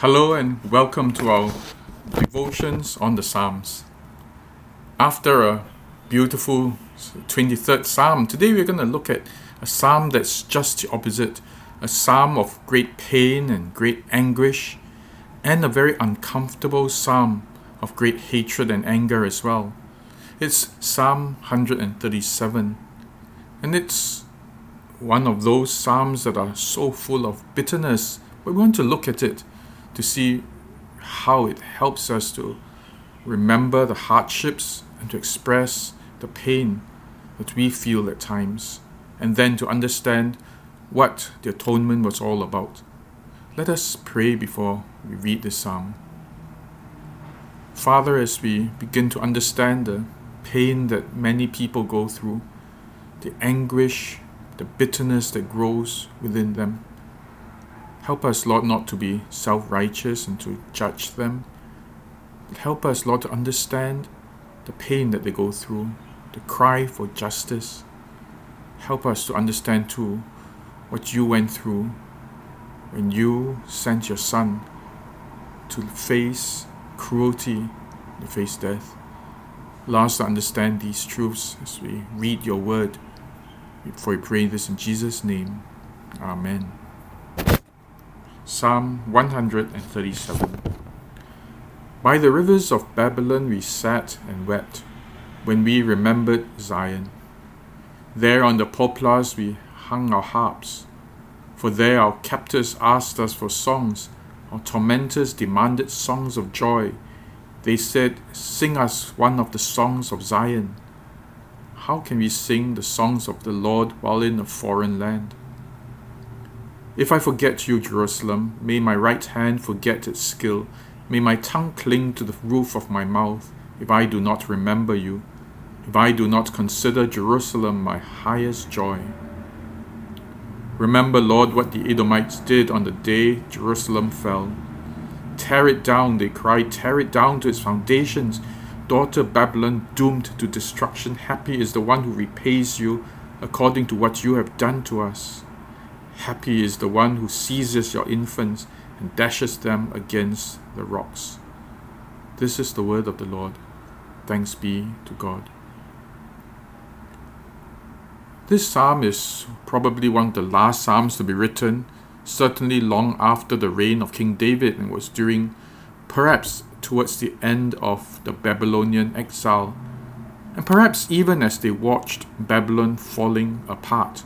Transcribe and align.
Hello 0.00 0.32
and 0.32 0.58
welcome 0.70 1.12
to 1.12 1.28
our 1.28 1.52
devotions 2.08 2.96
on 3.02 3.16
the 3.16 3.22
Psalms. 3.22 3.84
After 4.98 5.46
a 5.46 5.66
beautiful 6.08 6.78
23rd 7.28 7.84
Psalm, 7.84 8.26
today 8.26 8.54
we're 8.54 8.64
going 8.64 8.78
to 8.78 8.86
look 8.86 9.10
at 9.10 9.20
a 9.60 9.66
Psalm 9.66 10.08
that's 10.08 10.42
just 10.42 10.80
the 10.80 10.90
opposite 10.90 11.42
a 11.82 11.86
Psalm 11.86 12.38
of 12.38 12.58
great 12.64 12.96
pain 12.96 13.50
and 13.50 13.74
great 13.74 14.02
anguish, 14.10 14.78
and 15.44 15.62
a 15.62 15.68
very 15.68 15.96
uncomfortable 16.00 16.88
Psalm 16.88 17.46
of 17.82 17.94
great 17.94 18.16
hatred 18.32 18.70
and 18.70 18.86
anger 18.86 19.26
as 19.26 19.44
well. 19.44 19.74
It's 20.40 20.70
Psalm 20.80 21.34
137, 21.50 22.78
and 23.62 23.74
it's 23.74 24.24
one 24.98 25.26
of 25.26 25.42
those 25.42 25.70
Psalms 25.70 26.24
that 26.24 26.38
are 26.38 26.56
so 26.56 26.90
full 26.90 27.26
of 27.26 27.44
bitterness, 27.54 28.18
but 28.46 28.54
we 28.54 28.60
want 28.60 28.74
to 28.76 28.82
look 28.82 29.06
at 29.06 29.22
it 29.22 29.44
to 30.00 30.06
see 30.06 30.42
how 30.98 31.46
it 31.46 31.58
helps 31.58 32.08
us 32.08 32.32
to 32.32 32.56
remember 33.26 33.84
the 33.84 33.94
hardships 34.08 34.82
and 34.98 35.10
to 35.10 35.16
express 35.18 35.92
the 36.20 36.28
pain 36.28 36.80
that 37.36 37.54
we 37.54 37.68
feel 37.68 38.08
at 38.08 38.18
times, 38.18 38.80
and 39.18 39.36
then 39.36 39.56
to 39.56 39.68
understand 39.68 40.38
what 40.90 41.30
the 41.42 41.50
atonement 41.50 42.02
was 42.02 42.20
all 42.20 42.42
about. 42.42 42.82
Let 43.56 43.68
us 43.68 43.96
pray 43.96 44.34
before 44.36 44.84
we 45.06 45.16
read 45.16 45.42
this 45.42 45.56
psalm. 45.56 45.94
Father, 47.74 48.16
as 48.16 48.40
we 48.40 48.70
begin 48.78 49.10
to 49.10 49.20
understand 49.20 49.84
the 49.84 50.04
pain 50.44 50.86
that 50.86 51.14
many 51.14 51.46
people 51.46 51.82
go 51.82 52.08
through, 52.08 52.40
the 53.20 53.34
anguish, 53.42 54.18
the 54.56 54.64
bitterness 54.64 55.30
that 55.32 55.50
grows 55.50 56.08
within 56.22 56.54
them, 56.54 56.84
Help 58.10 58.24
us, 58.24 58.44
Lord, 58.44 58.64
not 58.64 58.88
to 58.88 58.96
be 58.96 59.20
self 59.30 59.70
righteous 59.70 60.26
and 60.26 60.40
to 60.40 60.60
judge 60.72 61.12
them. 61.12 61.44
But 62.48 62.58
help 62.58 62.84
us, 62.84 63.06
Lord, 63.06 63.22
to 63.22 63.30
understand 63.30 64.08
the 64.64 64.72
pain 64.72 65.12
that 65.12 65.22
they 65.22 65.30
go 65.30 65.52
through, 65.52 65.92
the 66.32 66.40
cry 66.40 66.88
for 66.88 67.06
justice. 67.06 67.84
Help 68.80 69.06
us 69.06 69.28
to 69.28 69.34
understand 69.34 69.88
too 69.88 70.24
what 70.88 71.14
you 71.14 71.24
went 71.24 71.52
through 71.52 71.84
when 72.90 73.12
you 73.12 73.60
sent 73.68 74.08
your 74.08 74.18
Son 74.18 74.60
to 75.68 75.82
face 75.82 76.66
cruelty, 76.96 77.68
to 78.20 78.26
face 78.26 78.56
death. 78.56 78.96
Allow 79.86 80.06
us 80.06 80.16
to 80.16 80.24
understand 80.24 80.80
these 80.80 81.06
truths 81.06 81.56
as 81.62 81.80
we 81.80 82.02
read 82.16 82.44
your 82.44 82.58
word. 82.58 82.98
Before 83.84 84.16
we 84.16 84.20
pray 84.20 84.46
this 84.46 84.68
in 84.68 84.76
Jesus' 84.76 85.22
name. 85.22 85.62
Amen. 86.20 86.79
Psalm 88.52 89.00
137 89.12 90.60
By 92.02 92.18
the 92.18 92.32
rivers 92.32 92.72
of 92.72 92.96
Babylon 92.96 93.48
we 93.48 93.60
sat 93.60 94.18
and 94.28 94.44
wept 94.44 94.78
when 95.44 95.62
we 95.62 95.82
remembered 95.82 96.44
Zion. 96.58 97.12
There 98.16 98.42
on 98.42 98.56
the 98.56 98.66
poplars 98.66 99.36
we 99.36 99.56
hung 99.86 100.12
our 100.12 100.20
harps, 100.20 100.86
for 101.54 101.70
there 101.70 102.00
our 102.00 102.18
captors 102.24 102.74
asked 102.80 103.20
us 103.20 103.32
for 103.32 103.48
songs, 103.48 104.08
our 104.50 104.58
tormentors 104.58 105.32
demanded 105.32 105.88
songs 105.88 106.36
of 106.36 106.50
joy. 106.50 106.90
They 107.62 107.76
said, 107.76 108.18
Sing 108.32 108.76
us 108.76 109.16
one 109.16 109.38
of 109.38 109.52
the 109.52 109.60
songs 109.60 110.10
of 110.10 110.24
Zion. 110.24 110.74
How 111.76 112.00
can 112.00 112.18
we 112.18 112.28
sing 112.28 112.74
the 112.74 112.82
songs 112.82 113.28
of 113.28 113.44
the 113.44 113.52
Lord 113.52 113.92
while 114.02 114.22
in 114.22 114.40
a 114.40 114.44
foreign 114.44 114.98
land? 114.98 115.36
If 117.00 117.10
I 117.12 117.18
forget 117.18 117.66
you, 117.66 117.80
Jerusalem, 117.80 118.58
may 118.60 118.78
my 118.78 118.94
right 118.94 119.24
hand 119.24 119.64
forget 119.64 120.06
its 120.06 120.20
skill. 120.20 120.66
May 121.08 121.18
my 121.18 121.34
tongue 121.34 121.72
cling 121.72 122.12
to 122.12 122.24
the 122.24 122.36
roof 122.44 122.74
of 122.74 122.90
my 122.90 123.06
mouth, 123.06 123.50
if 123.80 123.90
I 123.90 124.04
do 124.04 124.20
not 124.20 124.50
remember 124.50 124.94
you, 124.94 125.22
if 125.88 125.96
I 125.96 126.12
do 126.12 126.28
not 126.28 126.52
consider 126.52 127.06
Jerusalem 127.06 127.82
my 127.82 127.96
highest 127.96 128.68
joy. 128.68 128.98
Remember, 130.76 131.22
Lord, 131.22 131.54
what 131.54 131.72
the 131.72 131.90
Edomites 131.90 132.38
did 132.40 132.70
on 132.70 132.84
the 132.84 132.90
day 132.90 133.44
Jerusalem 133.48 134.10
fell. 134.10 134.52
Tear 135.38 135.68
it 135.68 135.82
down, 135.82 136.18
they 136.18 136.28
cried, 136.28 136.70
tear 136.70 137.00
it 137.00 137.10
down 137.10 137.40
to 137.40 137.48
its 137.48 137.60
foundations. 137.60 138.42
Daughter 138.88 139.22
Babylon, 139.22 139.88
doomed 139.94 140.38
to 140.38 140.46
destruction, 140.46 141.14
happy 141.14 141.58
is 141.58 141.72
the 141.72 141.80
one 141.80 142.04
who 142.04 142.12
repays 142.12 142.78
you 142.78 143.06
according 143.40 143.86
to 143.86 143.94
what 143.94 144.22
you 144.22 144.34
have 144.34 144.58
done 144.58 144.82
to 144.82 145.00
us. 145.00 145.44
Happy 146.16 146.62
is 146.62 146.78
the 146.78 146.88
one 146.88 147.16
who 147.16 147.28
seizes 147.28 147.94
your 147.94 148.08
infants 148.08 148.66
and 148.98 149.14
dashes 149.16 149.58
them 149.58 149.90
against 149.94 150.58
the 150.76 150.84
rocks. 150.84 151.38
This 152.36 152.58
is 152.58 152.74
the 152.74 152.82
word 152.82 153.08
of 153.08 153.18
the 153.18 153.24
Lord. 153.24 153.52
Thanks 154.26 154.54
be 154.54 154.86
to 155.06 155.14
God. 155.14 155.48
This 158.48 158.66
psalm 158.66 159.04
is 159.04 159.46
probably 159.64 160.08
one 160.08 160.28
of 160.28 160.34
the 160.34 160.42
last 160.42 160.82
psalms 160.82 161.16
to 161.16 161.24
be 161.24 161.32
written, 161.32 161.86
certainly 162.24 162.80
long 162.80 163.16
after 163.20 163.56
the 163.56 163.70
reign 163.70 164.02
of 164.02 164.12
King 164.12 164.34
David, 164.34 164.78
and 164.78 164.90
was 164.90 165.08
during, 165.08 165.54
perhaps, 166.08 166.64
towards 166.82 167.20
the 167.20 167.34
end 167.40 167.74
of 167.76 168.22
the 168.24 168.32
Babylonian 168.32 169.14
exile, 169.14 169.76
and 170.56 170.66
perhaps 170.66 171.10
even 171.10 171.42
as 171.42 171.58
they 171.58 171.70
watched 171.70 172.26
Babylon 172.38 172.96
falling 172.96 173.62
apart 173.68 174.24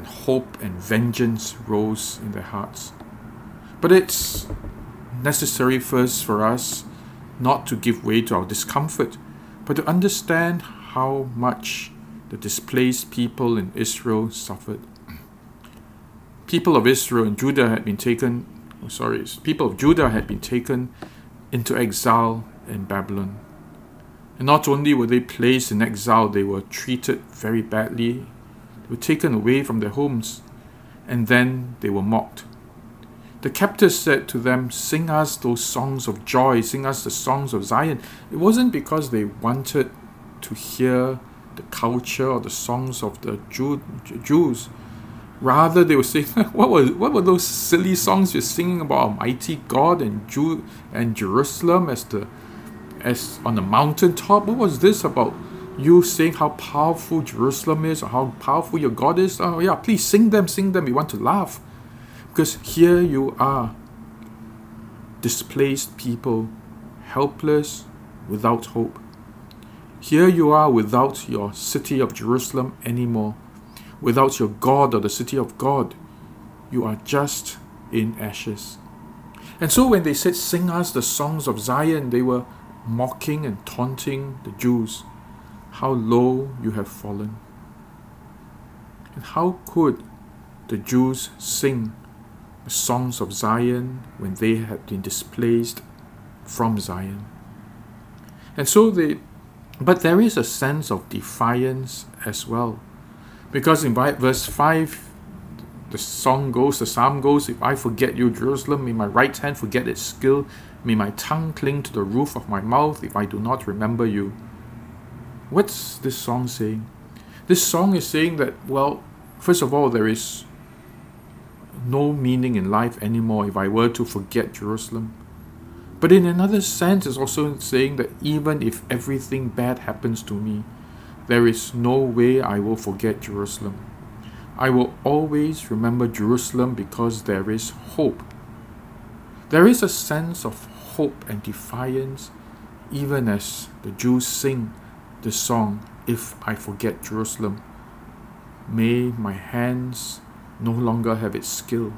and 0.00 0.06
hope 0.06 0.62
and 0.62 0.72
vengeance 0.76 1.54
rose 1.66 2.18
in 2.22 2.32
their 2.32 2.42
hearts. 2.42 2.92
But 3.82 3.92
it's 3.92 4.46
necessary 5.22 5.78
first 5.78 6.24
for 6.24 6.42
us 6.42 6.84
not 7.38 7.66
to 7.66 7.76
give 7.76 8.02
way 8.02 8.22
to 8.22 8.34
our 8.34 8.46
discomfort, 8.46 9.18
but 9.66 9.76
to 9.76 9.86
understand 9.86 10.62
how 10.62 11.28
much 11.36 11.92
the 12.30 12.38
displaced 12.38 13.10
people 13.10 13.58
in 13.58 13.72
Israel 13.74 14.30
suffered. 14.30 14.80
People 16.46 16.76
of 16.76 16.86
Israel 16.86 17.26
and 17.26 17.38
Judah 17.38 17.68
had 17.68 17.84
been 17.84 17.98
taken, 17.98 18.46
oh 18.82 18.88
sorry, 18.88 19.22
people 19.42 19.66
of 19.66 19.76
Judah 19.76 20.08
had 20.08 20.26
been 20.26 20.40
taken 20.40 20.94
into 21.52 21.76
exile 21.76 22.44
in 22.66 22.84
Babylon. 22.84 23.38
And 24.38 24.46
not 24.46 24.66
only 24.66 24.94
were 24.94 25.06
they 25.06 25.20
placed 25.20 25.70
in 25.70 25.82
exile, 25.82 26.30
they 26.30 26.42
were 26.42 26.62
treated 26.62 27.20
very 27.26 27.60
badly 27.60 28.26
were 28.90 28.96
taken 28.96 29.32
away 29.32 29.62
from 29.62 29.80
their 29.80 29.90
homes, 29.90 30.42
and 31.06 31.28
then 31.28 31.76
they 31.80 31.88
were 31.88 32.02
mocked. 32.02 32.44
The 33.42 33.50
captors 33.50 33.98
said 33.98 34.28
to 34.28 34.38
them, 34.38 34.70
Sing 34.70 35.08
us 35.08 35.36
those 35.36 35.64
songs 35.64 36.06
of 36.06 36.24
joy, 36.26 36.60
sing 36.60 36.84
us 36.84 37.04
the 37.04 37.10
songs 37.10 37.54
of 37.54 37.64
Zion. 37.64 38.02
It 38.30 38.36
wasn't 38.36 38.72
because 38.72 39.10
they 39.10 39.24
wanted 39.24 39.90
to 40.42 40.54
hear 40.54 41.18
the 41.56 41.62
culture 41.70 42.28
or 42.28 42.40
the 42.40 42.50
songs 42.50 43.02
of 43.02 43.20
the 43.22 43.40
Jew, 43.48 43.80
Jews. 44.22 44.68
Rather, 45.40 45.84
they 45.84 45.96
were 45.96 46.02
saying, 46.02 46.26
what, 46.52 46.68
were, 46.68 46.86
what 46.88 47.14
were 47.14 47.22
those 47.22 47.46
silly 47.46 47.94
songs 47.94 48.34
you're 48.34 48.42
singing 48.42 48.82
about 48.82 48.98
Almighty 48.98 49.56
God 49.68 50.02
and, 50.02 50.28
Jew, 50.28 50.64
and 50.92 51.16
Jerusalem 51.16 51.88
as, 51.88 52.04
the, 52.04 52.26
as 53.00 53.38
on 53.46 53.54
the 53.54 53.62
mountaintop? 53.62 54.44
What 54.46 54.58
was 54.58 54.80
this 54.80 55.02
about 55.02 55.34
you 55.84 56.02
saying 56.02 56.34
how 56.34 56.50
powerful 56.50 57.22
Jerusalem 57.22 57.84
is 57.84 58.02
or 58.02 58.08
how 58.08 58.34
powerful 58.40 58.78
your 58.78 58.90
God 58.90 59.18
is, 59.18 59.40
oh 59.40 59.60
yeah, 59.60 59.74
please 59.74 60.04
sing 60.04 60.30
them, 60.30 60.48
sing 60.48 60.72
them. 60.72 60.84
We 60.84 60.92
want 60.92 61.08
to 61.10 61.16
laugh. 61.16 61.60
Because 62.28 62.56
here 62.62 63.00
you 63.00 63.34
are, 63.38 63.74
displaced 65.20 65.96
people, 65.96 66.48
helpless, 67.04 67.84
without 68.28 68.66
hope. 68.66 68.98
Here 70.00 70.28
you 70.28 70.50
are 70.50 70.70
without 70.70 71.28
your 71.28 71.52
city 71.52 72.00
of 72.00 72.14
Jerusalem 72.14 72.76
anymore, 72.84 73.34
without 74.00 74.38
your 74.38 74.48
God 74.48 74.94
or 74.94 75.00
the 75.00 75.10
city 75.10 75.36
of 75.36 75.58
God. 75.58 75.94
You 76.70 76.84
are 76.84 76.96
just 77.04 77.58
in 77.92 78.16
ashes. 78.18 78.78
And 79.60 79.70
so 79.70 79.88
when 79.88 80.04
they 80.04 80.14
said, 80.14 80.36
Sing 80.36 80.70
us 80.70 80.92
the 80.92 81.02
songs 81.02 81.46
of 81.46 81.60
Zion, 81.60 82.10
they 82.10 82.22
were 82.22 82.46
mocking 82.86 83.44
and 83.44 83.64
taunting 83.66 84.38
the 84.44 84.52
Jews 84.52 85.02
how 85.80 85.92
low 85.92 86.50
you 86.62 86.72
have 86.72 86.86
fallen. 86.86 87.38
And 89.14 89.24
how 89.24 89.58
could 89.64 90.02
the 90.68 90.76
Jews 90.76 91.30
sing 91.38 91.94
the 92.64 92.70
songs 92.70 93.18
of 93.20 93.32
Zion 93.32 94.02
when 94.18 94.34
they 94.34 94.56
had 94.56 94.84
been 94.84 95.00
displaced 95.00 95.80
from 96.44 96.78
Zion? 96.78 97.24
And 98.58 98.68
so 98.68 98.90
they, 98.90 99.20
but 99.80 100.02
there 100.02 100.20
is 100.20 100.36
a 100.36 100.44
sense 100.44 100.90
of 100.90 101.08
defiance 101.08 102.04
as 102.26 102.46
well. 102.46 102.78
Because 103.50 103.82
in 103.82 103.94
verse 103.94 104.44
5, 104.44 105.08
the 105.90 105.98
song 105.98 106.52
goes, 106.52 106.78
the 106.78 106.86
psalm 106.86 107.22
goes, 107.22 107.48
If 107.48 107.60
I 107.62 107.74
forget 107.74 108.16
you, 108.18 108.30
Jerusalem, 108.30 108.84
may 108.84 108.92
my 108.92 109.06
right 109.06 109.36
hand 109.36 109.56
forget 109.56 109.88
its 109.88 110.02
skill, 110.02 110.46
may 110.84 110.94
my 110.94 111.10
tongue 111.12 111.54
cling 111.54 111.82
to 111.84 111.92
the 111.92 112.02
roof 112.02 112.36
of 112.36 112.50
my 112.50 112.60
mouth 112.60 113.02
if 113.02 113.16
I 113.16 113.24
do 113.24 113.40
not 113.40 113.66
remember 113.66 114.04
you. 114.04 114.34
What's 115.50 115.98
this 115.98 116.16
song 116.16 116.46
saying? 116.46 116.86
This 117.48 117.66
song 117.66 117.96
is 117.96 118.06
saying 118.06 118.36
that, 118.36 118.54
well, 118.68 119.02
first 119.40 119.62
of 119.62 119.74
all, 119.74 119.90
there 119.90 120.06
is 120.06 120.44
no 121.84 122.12
meaning 122.12 122.54
in 122.54 122.70
life 122.70 123.02
anymore 123.02 123.48
if 123.48 123.56
I 123.56 123.66
were 123.66 123.88
to 123.88 124.04
forget 124.04 124.52
Jerusalem. 124.52 125.12
But 125.98 126.12
in 126.12 126.24
another 126.24 126.60
sense, 126.60 127.04
it's 127.04 127.16
also 127.16 127.58
saying 127.58 127.96
that 127.96 128.10
even 128.22 128.62
if 128.62 128.82
everything 128.88 129.48
bad 129.48 129.80
happens 129.80 130.22
to 130.24 130.34
me, 130.34 130.62
there 131.26 131.48
is 131.48 131.74
no 131.74 131.98
way 131.98 132.40
I 132.40 132.60
will 132.60 132.76
forget 132.76 133.20
Jerusalem. 133.20 133.74
I 134.56 134.70
will 134.70 134.94
always 135.02 135.68
remember 135.68 136.06
Jerusalem 136.06 136.74
because 136.74 137.24
there 137.24 137.50
is 137.50 137.70
hope. 137.96 138.22
There 139.48 139.66
is 139.66 139.82
a 139.82 139.88
sense 139.88 140.44
of 140.44 140.66
hope 140.94 141.28
and 141.28 141.42
defiance, 141.42 142.30
even 142.92 143.28
as 143.28 143.68
the 143.82 143.90
Jews 143.90 144.28
sing 144.28 144.72
the 145.22 145.32
song, 145.32 145.86
If 146.06 146.34
I 146.46 146.54
Forget 146.54 147.02
Jerusalem. 147.02 147.62
May 148.68 149.12
my 149.18 149.32
hands 149.32 150.20
no 150.60 150.72
longer 150.72 151.16
have 151.16 151.34
its 151.34 151.48
skill. 151.48 151.92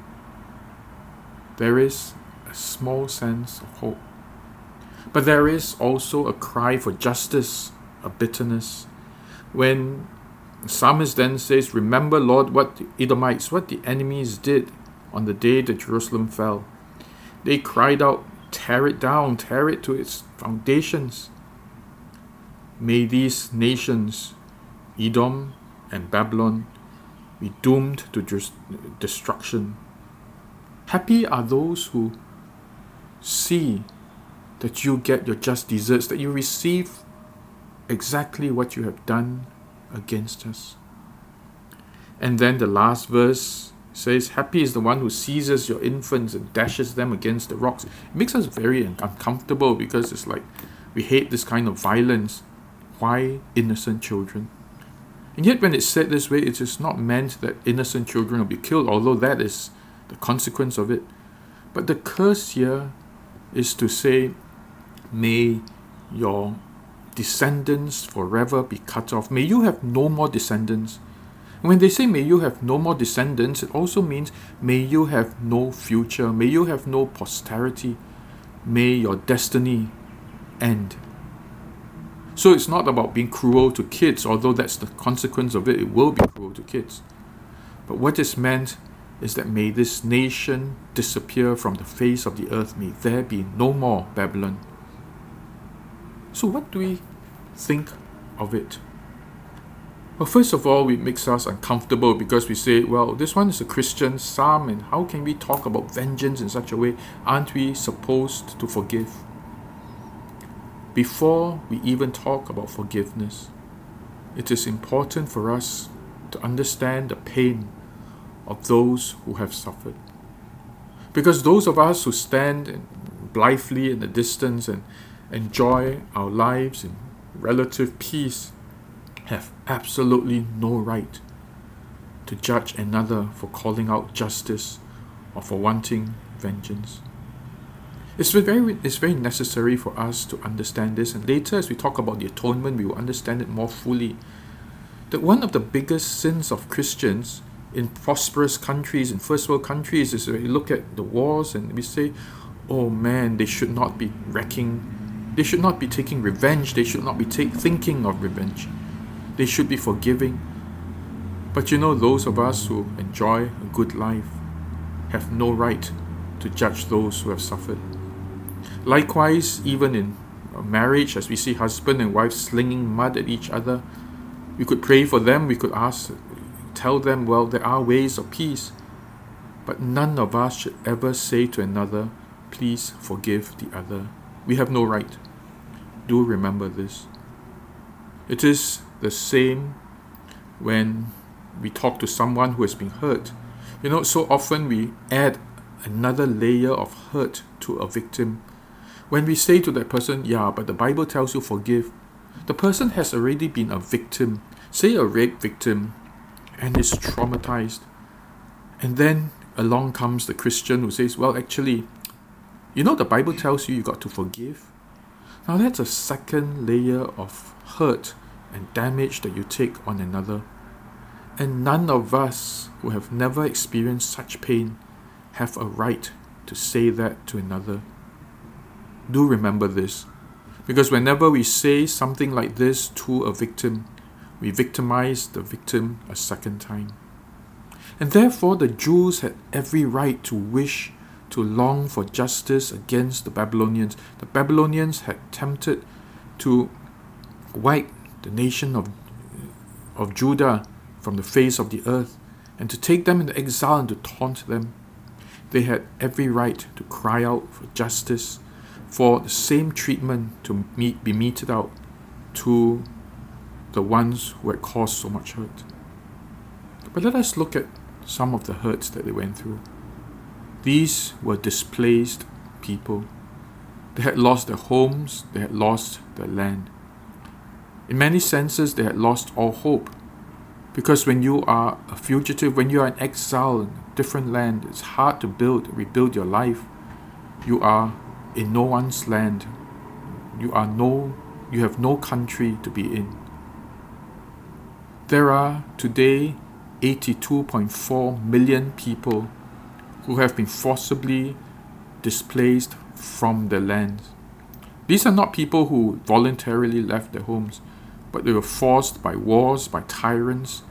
There 1.57 1.77
is 1.77 2.13
a 2.49 2.53
small 2.53 3.07
sense 3.07 3.61
of 3.61 3.67
hope. 3.77 3.99
But 5.11 5.25
there 5.25 5.47
is 5.47 5.75
also 5.79 6.27
a 6.27 6.33
cry 6.33 6.77
for 6.77 6.91
justice, 6.91 7.71
a 8.03 8.09
bitterness. 8.09 8.87
When 9.51 10.07
the 10.63 10.69
psalmist 10.69 11.17
then 11.17 11.37
says, 11.37 11.73
Remember, 11.73 12.19
Lord, 12.19 12.51
what 12.51 12.77
the 12.77 12.87
Edomites, 12.99 13.51
what 13.51 13.67
the 13.67 13.79
enemies 13.83 14.37
did 14.37 14.71
on 15.13 15.25
the 15.25 15.33
day 15.33 15.61
that 15.61 15.79
Jerusalem 15.79 16.27
fell. 16.27 16.65
They 17.43 17.57
cried 17.57 18.01
out, 18.01 18.25
Tear 18.51 18.87
it 18.87 18.99
down, 18.99 19.37
tear 19.37 19.69
it 19.69 19.83
to 19.83 19.93
its 19.93 20.23
foundations. 20.37 21.29
May 22.83 23.05
these 23.05 23.53
nations, 23.53 24.33
Edom 24.99 25.53
and 25.89 26.11
Babylon, 26.11 26.67
be 27.39 27.53
doomed 27.61 28.03
to 28.11 28.41
destruction. 28.99 29.77
Happy 30.87 31.25
are 31.25 31.43
those 31.43 31.87
who 31.87 32.11
see 33.21 33.83
that 34.59 34.83
you 34.83 34.97
get 34.97 35.25
your 35.25 35.37
just 35.37 35.69
deserts, 35.69 36.07
that 36.07 36.19
you 36.19 36.29
receive 36.29 36.99
exactly 37.87 38.51
what 38.51 38.75
you 38.75 38.83
have 38.83 39.05
done 39.05 39.45
against 39.93 40.45
us. 40.45 40.75
And 42.19 42.37
then 42.37 42.57
the 42.57 42.67
last 42.67 43.07
verse 43.07 43.71
says, 43.93 44.29
Happy 44.29 44.61
is 44.61 44.73
the 44.73 44.81
one 44.81 44.99
who 44.99 45.09
seizes 45.09 45.69
your 45.69 45.81
infants 45.81 46.33
and 46.33 46.51
dashes 46.51 46.95
them 46.95 47.13
against 47.13 47.47
the 47.47 47.55
rocks. 47.55 47.85
It 47.85 47.91
makes 48.13 48.35
us 48.35 48.47
very 48.47 48.85
uncomfortable 48.85 49.73
because 49.73 50.11
it's 50.11 50.27
like 50.27 50.43
we 50.93 51.03
hate 51.03 51.31
this 51.31 51.45
kind 51.45 51.69
of 51.69 51.79
violence. 51.79 52.43
Why 52.99 53.39
innocent 53.55 54.01
children? 54.01 54.49
And 55.35 55.45
yet, 55.45 55.61
when 55.61 55.73
it's 55.73 55.85
said 55.85 56.09
this 56.09 56.29
way, 56.29 56.39
it 56.39 56.61
is 56.61 56.79
not 56.79 56.99
meant 56.99 57.41
that 57.41 57.55
innocent 57.65 58.07
children 58.07 58.39
will 58.39 58.47
be 58.47 58.57
killed, 58.57 58.87
although 58.87 59.15
that 59.15 59.41
is 59.41 59.71
the 60.09 60.15
consequence 60.15 60.77
of 60.77 60.91
it. 60.91 61.01
But 61.73 61.87
the 61.87 61.95
curse 61.95 62.51
here 62.51 62.91
is 63.53 63.73
to 63.75 63.87
say, 63.87 64.31
May 65.11 65.59
your 66.11 66.55
descendants 67.15 68.05
forever 68.05 68.63
be 68.63 68.79
cut 68.79 69.13
off. 69.13 69.29
May 69.29 69.41
you 69.41 69.61
have 69.61 69.83
no 69.83 70.09
more 70.09 70.27
descendants. 70.27 70.99
And 71.61 71.69
when 71.69 71.79
they 71.79 71.89
say 71.89 72.05
may 72.05 72.21
you 72.21 72.39
have 72.39 72.61
no 72.61 72.77
more 72.77 72.95
descendants, 72.95 73.63
it 73.63 73.73
also 73.73 74.01
means 74.01 74.31
may 74.61 74.77
you 74.77 75.05
have 75.05 75.41
no 75.41 75.71
future, 75.71 76.33
may 76.33 76.45
you 76.45 76.65
have 76.65 76.87
no 76.87 77.05
posterity, 77.05 77.95
may 78.65 78.89
your 78.93 79.15
destiny 79.15 79.89
end. 80.59 80.95
So 82.35 82.51
it's 82.51 82.67
not 82.67 82.87
about 82.87 83.13
being 83.13 83.29
cruel 83.29 83.71
to 83.71 83.83
kids, 83.83 84.25
although 84.25 84.53
that's 84.53 84.75
the 84.75 84.87
consequence 84.87 85.53
of 85.53 85.67
it, 85.67 85.79
it 85.79 85.91
will 85.91 86.11
be 86.11 86.25
cruel 86.27 86.51
to 86.51 86.63
kids. 86.63 87.01
But 87.87 87.97
what 87.97 88.17
is 88.17 88.37
meant 88.37 88.77
is 89.21 89.35
that 89.35 89.47
may 89.47 89.69
this 89.69 90.03
nation 90.03 90.75
disappear 90.95 91.55
from 91.55 91.75
the 91.75 91.83
face 91.83 92.25
of 92.25 92.37
the 92.37 92.49
earth, 92.49 92.75
may 92.75 92.89
there 93.01 93.21
be 93.21 93.45
no 93.55 93.71
more 93.71 94.07
Babylon. 94.15 94.59
So, 96.33 96.47
what 96.47 96.71
do 96.71 96.79
we 96.79 96.99
think 97.55 97.91
of 98.39 98.55
it? 98.55 98.79
Well, 100.17 100.25
first 100.25 100.53
of 100.53 100.65
all, 100.65 100.89
it 100.89 100.99
makes 100.99 101.27
us 101.27 101.45
uncomfortable 101.45 102.13
because 102.15 102.49
we 102.49 102.55
say, 102.55 102.83
well, 102.83 103.13
this 103.13 103.35
one 103.35 103.49
is 103.49 103.61
a 103.61 103.65
Christian 103.65 104.17
psalm, 104.17 104.69
and 104.69 104.81
how 104.83 105.05
can 105.05 105.23
we 105.23 105.35
talk 105.35 105.65
about 105.65 105.93
vengeance 105.93 106.41
in 106.41 106.49
such 106.49 106.71
a 106.71 106.77
way? 106.77 106.95
Aren't 107.25 107.53
we 107.53 107.73
supposed 107.73 108.59
to 108.59 108.67
forgive? 108.67 109.11
Before 110.93 111.59
we 111.69 111.81
even 111.81 112.11
talk 112.11 112.49
about 112.49 112.69
forgiveness, 112.69 113.49
it 114.35 114.51
is 114.51 114.67
important 114.67 115.29
for 115.29 115.49
us 115.49 115.89
to 116.31 116.41
understand 116.43 117.09
the 117.09 117.15
pain 117.15 117.67
of 118.45 118.67
those 118.67 119.15
who 119.25 119.35
have 119.35 119.53
suffered. 119.53 119.95
Because 121.11 121.43
those 121.43 121.65
of 121.65 121.79
us 121.79 122.03
who 122.03 122.11
stand 122.11 122.87
blithely 123.33 123.91
in 123.91 123.99
the 123.99 124.07
distance 124.07 124.67
and 124.67 124.83
enjoy 125.31 126.01
our 126.15 126.29
lives 126.29 126.83
in 126.83 126.95
relative 127.35 127.97
peace 127.97 128.51
have 129.25 129.51
absolutely 129.67 130.45
no 130.57 130.75
right 130.75 131.19
to 132.27 132.35
judge 132.35 132.75
another 132.75 133.29
for 133.33 133.47
calling 133.47 133.89
out 133.89 134.13
justice 134.13 134.79
or 135.33 135.41
for 135.41 135.57
wanting 135.57 136.13
vengeance. 136.37 137.01
It's 138.17 138.31
very, 138.31 138.77
it's 138.83 138.97
very 138.97 139.15
necessary 139.15 139.75
for 139.75 139.97
us 139.99 140.25
to 140.25 140.39
understand 140.43 140.95
this, 140.95 141.15
and 141.15 141.27
later, 141.27 141.57
as 141.57 141.69
we 141.69 141.75
talk 141.75 141.97
about 141.97 142.19
the 142.19 142.27
atonement, 142.27 142.77
we 142.77 142.85
will 142.85 142.95
understand 142.95 143.41
it 143.41 143.49
more 143.49 143.67
fully. 143.67 144.15
That 145.09 145.21
one 145.21 145.43
of 145.43 145.51
the 145.51 145.59
biggest 145.59 146.19
sins 146.19 146.51
of 146.51 146.69
Christians 146.69 147.41
in 147.73 147.87
prosperous 147.87 148.57
countries, 148.57 149.11
in 149.11 149.17
first 149.17 149.49
world 149.49 149.63
countries, 149.63 150.13
is 150.13 150.27
we 150.27 150.39
look 150.47 150.69
at 150.69 150.95
the 150.95 151.03
wars 151.03 151.55
and 151.55 151.73
we 151.73 151.81
say, 151.81 152.13
oh 152.69 152.89
man, 152.89 153.37
they 153.37 153.45
should 153.45 153.71
not 153.71 153.97
be 153.97 154.11
wrecking 154.27 155.03
they 155.35 155.43
should 155.43 155.61
not 155.61 155.79
be 155.79 155.87
taking 155.87 156.21
revenge. 156.21 156.75
They 156.75 156.83
should 156.83 157.03
not 157.03 157.17
be 157.17 157.25
take, 157.25 157.53
thinking 157.53 158.05
of 158.05 158.21
revenge. 158.21 158.67
They 159.35 159.45
should 159.45 159.67
be 159.67 159.77
forgiving. 159.77 160.39
But 161.53 161.71
you 161.71 161.77
know, 161.77 161.95
those 161.95 162.27
of 162.27 162.37
us 162.37 162.67
who 162.67 162.85
enjoy 162.97 163.45
a 163.45 163.69
good 163.71 163.95
life 163.95 164.27
have 165.09 165.31
no 165.31 165.51
right 165.51 165.91
to 166.39 166.49
judge 166.49 166.85
those 166.85 167.21
who 167.21 167.31
have 167.31 167.41
suffered. 167.41 167.79
Likewise, 168.85 169.65
even 169.65 169.95
in 169.95 170.17
uh, 170.55 170.61
marriage, 170.61 171.15
as 171.15 171.29
we 171.29 171.35
see 171.35 171.53
husband 171.53 172.01
and 172.01 172.13
wife 172.13 172.33
slinging 172.33 172.85
mud 172.85 173.17
at 173.17 173.29
each 173.29 173.49
other, 173.49 173.81
we 174.57 174.65
could 174.65 174.81
pray 174.81 175.05
for 175.05 175.19
them, 175.19 175.47
we 175.47 175.55
could 175.55 175.71
ask, 175.73 176.11
tell 176.73 176.99
them, 176.99 177.25
well, 177.25 177.45
there 177.47 177.65
are 177.65 177.81
ways 177.81 178.17
of 178.17 178.29
peace. 178.29 178.71
But 179.65 179.79
none 179.79 180.19
of 180.19 180.35
us 180.35 180.57
should 180.57 180.75
ever 180.85 181.13
say 181.13 181.47
to 181.47 181.61
another, 181.61 182.09
please 182.51 182.91
forgive 182.99 183.57
the 183.57 183.75
other. 183.75 184.09
We 184.45 184.57
have 184.57 184.69
no 184.69 184.83
right. 184.83 185.17
Do 186.07 186.23
remember 186.23 186.67
this. 186.67 187.07
It 188.27 188.43
is 188.43 188.81
the 189.01 189.11
same 189.11 189.75
when 190.59 191.07
we 191.61 191.69
talk 191.69 191.99
to 191.99 192.07
someone 192.07 192.53
who 192.53 192.63
has 192.63 192.75
been 192.75 192.89
hurt. 192.89 193.31
You 193.81 193.89
know, 193.89 194.03
so 194.03 194.27
often 194.29 194.67
we 194.67 194.91
add 195.11 195.39
another 195.83 196.25
layer 196.25 196.71
of 196.71 196.93
hurt 197.11 197.43
to 197.61 197.77
a 197.77 197.87
victim. 197.87 198.41
When 199.13 199.27
we 199.27 199.35
say 199.35 199.59
to 199.59 199.71
that 199.73 199.89
person, 199.89 200.25
yeah, 200.25 200.49
but 200.49 200.65
the 200.65 200.73
Bible 200.73 201.05
tells 201.05 201.35
you 201.35 201.39
forgive, 201.39 201.91
the 202.47 202.53
person 202.55 202.89
has 202.97 203.13
already 203.13 203.47
been 203.47 203.71
a 203.71 203.77
victim, 203.77 204.41
say 204.71 204.95
a 204.95 205.03
rape 205.03 205.39
victim, 205.39 205.93
and 206.57 206.75
is 206.79 206.93
traumatized. 206.93 207.81
And 208.81 208.97
then 208.97 209.29
along 209.55 209.93
comes 209.93 210.25
the 210.25 210.33
Christian 210.33 210.81
who 210.81 210.89
says, 210.89 211.15
well, 211.15 211.37
actually, 211.37 211.87
you 212.73 212.83
know, 212.83 212.95
the 212.95 213.05
Bible 213.05 213.35
tells 213.35 213.69
you 213.69 213.75
you 213.75 213.83
got 213.83 214.01
to 214.01 214.09
forgive. 214.09 214.65
Now, 215.47 215.57
that's 215.57 215.77
a 215.77 215.85
second 215.85 216.65
layer 216.65 217.03
of 217.03 217.53
hurt 217.77 218.15
and 218.51 218.73
damage 218.73 219.21
that 219.21 219.37
you 219.37 219.43
take 219.43 219.87
on 219.87 219.99
another. 219.99 220.41
And 221.37 221.63
none 221.63 221.91
of 221.91 222.15
us 222.15 222.69
who 222.81 222.89
have 222.89 223.11
never 223.11 223.45
experienced 223.45 224.09
such 224.09 224.41
pain 224.41 224.79
have 225.33 225.55
a 225.55 225.65
right 225.65 226.09
to 226.47 226.55
say 226.55 226.89
that 226.89 227.27
to 227.27 227.37
another. 227.37 227.83
Do 229.09 229.27
remember 229.27 229.67
this, 229.67 230.05
because 230.65 230.91
whenever 230.91 231.29
we 231.29 231.43
say 231.43 231.85
something 231.85 232.31
like 232.31 232.55
this 232.55 232.87
to 232.89 233.23
a 233.23 233.33
victim, 233.33 233.85
we 234.39 234.51
victimize 234.51 235.27
the 235.27 235.41
victim 235.41 235.99
a 236.09 236.15
second 236.15 236.59
time. 236.59 236.93
And 237.99 238.11
therefore, 238.11 238.55
the 238.55 238.67
Jews 238.67 239.21
had 239.21 239.35
every 239.51 239.85
right 239.85 240.23
to 240.23 240.35
wish 240.35 240.91
to 241.29 241.43
long 241.43 241.87
for 241.87 242.03
justice 242.03 242.71
against 242.71 243.25
the 243.25 243.31
Babylonians. 243.31 243.97
The 244.19 244.25
Babylonians 244.25 245.01
had 245.01 245.19
tempted 245.31 245.83
to 246.39 246.69
wipe 247.55 247.89
the 248.21 248.31
nation 248.31 248.75
of, 248.75 248.89
of 249.95 250.13
Judah 250.13 250.65
from 251.01 251.15
the 251.15 251.23
face 251.23 251.59
of 251.59 251.69
the 251.69 251.81
earth 251.85 252.17
and 252.57 252.69
to 252.69 252.79
take 252.79 253.05
them 253.05 253.19
into 253.21 253.37
exile 253.37 253.79
and 253.79 253.89
to 253.89 253.95
taunt 253.95 254.47
them. 254.47 254.73
They 255.51 255.63
had 255.63 255.87
every 255.99 256.27
right 256.27 256.65
to 256.75 256.83
cry 256.83 257.23
out 257.23 257.53
for 257.53 257.65
justice, 257.73 258.39
for 258.93 259.19
the 259.21 259.29
same 259.29 259.71
treatment 259.71 260.31
to 260.43 260.63
meet, 260.77 261.03
be 261.03 261.11
meted 261.11 261.49
out 261.49 261.71
to 262.31 262.83
the 263.71 263.81
ones 263.81 264.35
who 264.39 264.51
had 264.51 264.61
caused 264.61 264.93
so 264.93 265.09
much 265.09 265.31
hurt. 265.31 265.63
But 266.93 267.01
let 267.01 267.15
us 267.15 267.35
look 267.35 267.55
at 267.55 267.65
some 268.05 268.35
of 268.35 268.43
the 268.43 268.53
hurts 268.53 268.91
that 268.91 269.05
they 269.05 269.11
went 269.11 269.35
through. 269.35 269.59
These 270.61 271.15
were 271.23 271.37
displaced 271.37 272.25
people. 272.61 273.05
They 273.95 274.03
had 274.03 274.19
lost 274.19 274.45
their 274.45 274.57
homes, 274.57 275.25
they 275.33 275.39
had 275.39 275.55
lost 275.55 275.99
their 276.15 276.27
land. 276.27 276.69
In 277.89 277.97
many 277.97 278.19
senses, 278.19 278.75
they 278.75 278.83
had 278.83 278.97
lost 278.97 279.31
all 279.35 279.53
hope. 279.53 279.89
Because 280.75 281.07
when 281.07 281.23
you 281.23 281.41
are 281.45 281.79
a 281.89 281.95
fugitive, 281.95 282.55
when 282.55 282.69
you 282.69 282.81
are 282.81 282.87
an 282.87 282.99
exile 282.99 283.61
in 283.61 283.67
a 283.69 283.95
different 283.95 284.31
land, 284.31 284.65
it's 284.65 284.81
hard 284.81 285.19
to 285.21 285.27
build, 285.27 285.75
rebuild 285.75 286.15
your 286.15 286.25
life. 286.25 286.61
You 287.47 287.59
are 287.59 287.91
in 288.35 288.53
no 288.53 288.63
one's 288.63 289.07
land. 289.07 289.45
You 290.39 290.51
are 290.53 290.67
no 290.67 291.13
you 291.51 291.61
have 291.61 291.77
no 291.77 291.97
country 291.97 292.57
to 292.63 292.69
be 292.69 292.81
in. 292.81 293.15
There 295.07 295.29
are 295.29 295.63
today 295.77 296.35
82.4 296.81 298.25
million 298.25 298.71
people 298.71 299.29
who 300.05 300.17
have 300.17 300.35
been 300.35 300.47
forcibly 300.47 301.35
displaced 302.01 302.73
from 302.95 303.49
their 303.49 303.59
lands. 303.59 304.09
These 304.87 305.05
are 305.05 305.11
not 305.11 305.31
people 305.31 305.67
who 305.67 306.01
voluntarily 306.05 306.81
left 306.81 307.13
their 307.13 307.21
homes, 307.21 307.61
but 308.11 308.25
they 308.25 308.31
were 308.31 308.41
forced 308.41 309.01
by 309.01 309.15
wars, 309.15 309.67
by 309.67 309.81
tyrants, 309.87 310.63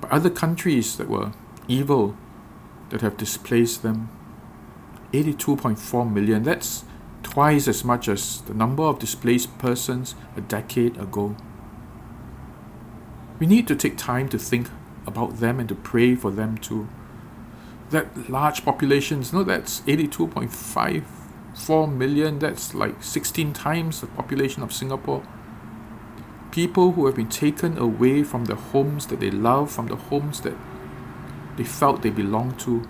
by 0.00 0.08
other 0.08 0.30
countries 0.30 0.96
that 0.96 1.08
were 1.08 1.32
evil 1.66 2.16
that 2.90 3.02
have 3.02 3.16
displaced 3.16 3.82
them. 3.82 4.08
82.4 5.12 6.10
million, 6.10 6.44
that's 6.44 6.84
twice 7.28 7.68
as 7.68 7.84
much 7.84 8.08
as 8.08 8.40
the 8.42 8.54
number 8.54 8.82
of 8.82 8.98
displaced 8.98 9.58
persons 9.58 10.14
a 10.34 10.40
decade 10.40 10.96
ago. 10.96 11.36
We 13.38 13.46
need 13.46 13.68
to 13.68 13.76
take 13.76 13.98
time 13.98 14.30
to 14.30 14.38
think 14.38 14.70
about 15.06 15.36
them 15.36 15.60
and 15.60 15.68
to 15.68 15.74
pray 15.74 16.14
for 16.14 16.30
them 16.30 16.56
too. 16.56 16.88
That 17.90 18.30
large 18.30 18.64
populations, 18.64 19.30
no, 19.32 19.44
that's 19.44 19.82
82.54 19.82 21.94
million, 21.94 22.38
that's 22.38 22.74
like 22.74 23.02
16 23.02 23.52
times 23.52 24.00
the 24.00 24.06
population 24.06 24.62
of 24.62 24.72
Singapore. 24.72 25.22
People 26.50 26.92
who 26.92 27.04
have 27.04 27.16
been 27.16 27.28
taken 27.28 27.76
away 27.76 28.22
from 28.22 28.46
the 28.46 28.54
homes 28.54 29.06
that 29.08 29.20
they 29.20 29.30
love, 29.30 29.70
from 29.70 29.88
the 29.88 29.96
homes 29.96 30.40
that 30.40 30.56
they 31.58 31.64
felt 31.64 32.00
they 32.00 32.10
belonged 32.10 32.58
to, 32.60 32.88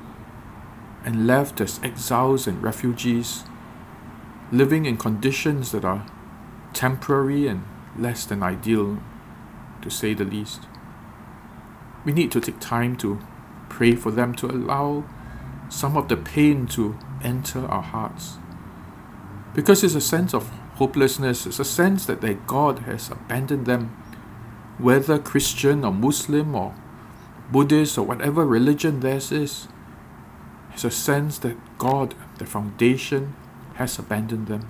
and 1.05 1.27
left 1.27 1.61
as 1.61 1.81
exiles 1.83 2.47
and 2.47 2.63
refugees 2.63 3.43
living 4.51 4.87
in 4.87 4.97
conditions 4.97 5.73
that 5.73 5.85
are 5.85 6.07
temporary 6.73 7.47
and 7.47 7.65
less 7.97 8.25
than 8.25 8.43
ideal, 8.43 8.99
to 9.83 9.91
say 9.91 10.15
the 10.15 10.25
least. 10.25 10.63
We 12.05 12.13
need 12.13 12.33
to 12.33 12.41
take 12.41 12.61
time 12.61 12.97
to 12.99 13.19
pray 13.69 13.95
for 13.95 14.11
them 14.11 14.35
to 14.37 14.47
allow 14.47 15.05
some 15.69 15.97
of 15.97 16.09
the 16.09 16.17
pain 16.17 16.67
to 16.69 16.99
enter 17.23 17.67
our 17.67 17.83
hearts. 17.83 18.39
Because 19.55 19.83
it's 19.85 19.95
a 19.95 20.01
sense 20.01 20.33
of 20.35 20.49
hopelessness, 20.77 21.47
it's 21.47 21.59
a 21.59 21.65
sense 21.65 22.07
that 22.07 22.21
their 22.21 22.35
God 22.35 22.81
has 22.81 23.11
abandoned 23.11 23.67
them, 23.67 23.89
whether 24.79 25.19
Christian 25.19 25.85
or 25.85 25.93
Muslim 25.93 26.55
or 26.55 26.75
Buddhist 27.51 27.99
or 27.99 28.03
whatever 28.03 28.47
religion 28.47 29.01
theirs 29.01 29.33
is. 29.33 29.69
It's 30.73 30.85
a 30.85 30.91
sense 30.91 31.39
that 31.39 31.57
God, 31.79 32.15
the 32.39 32.47
foundation, 32.47 33.35
has 33.79 33.97
abandoned 33.97 34.49
them. 34.49 34.69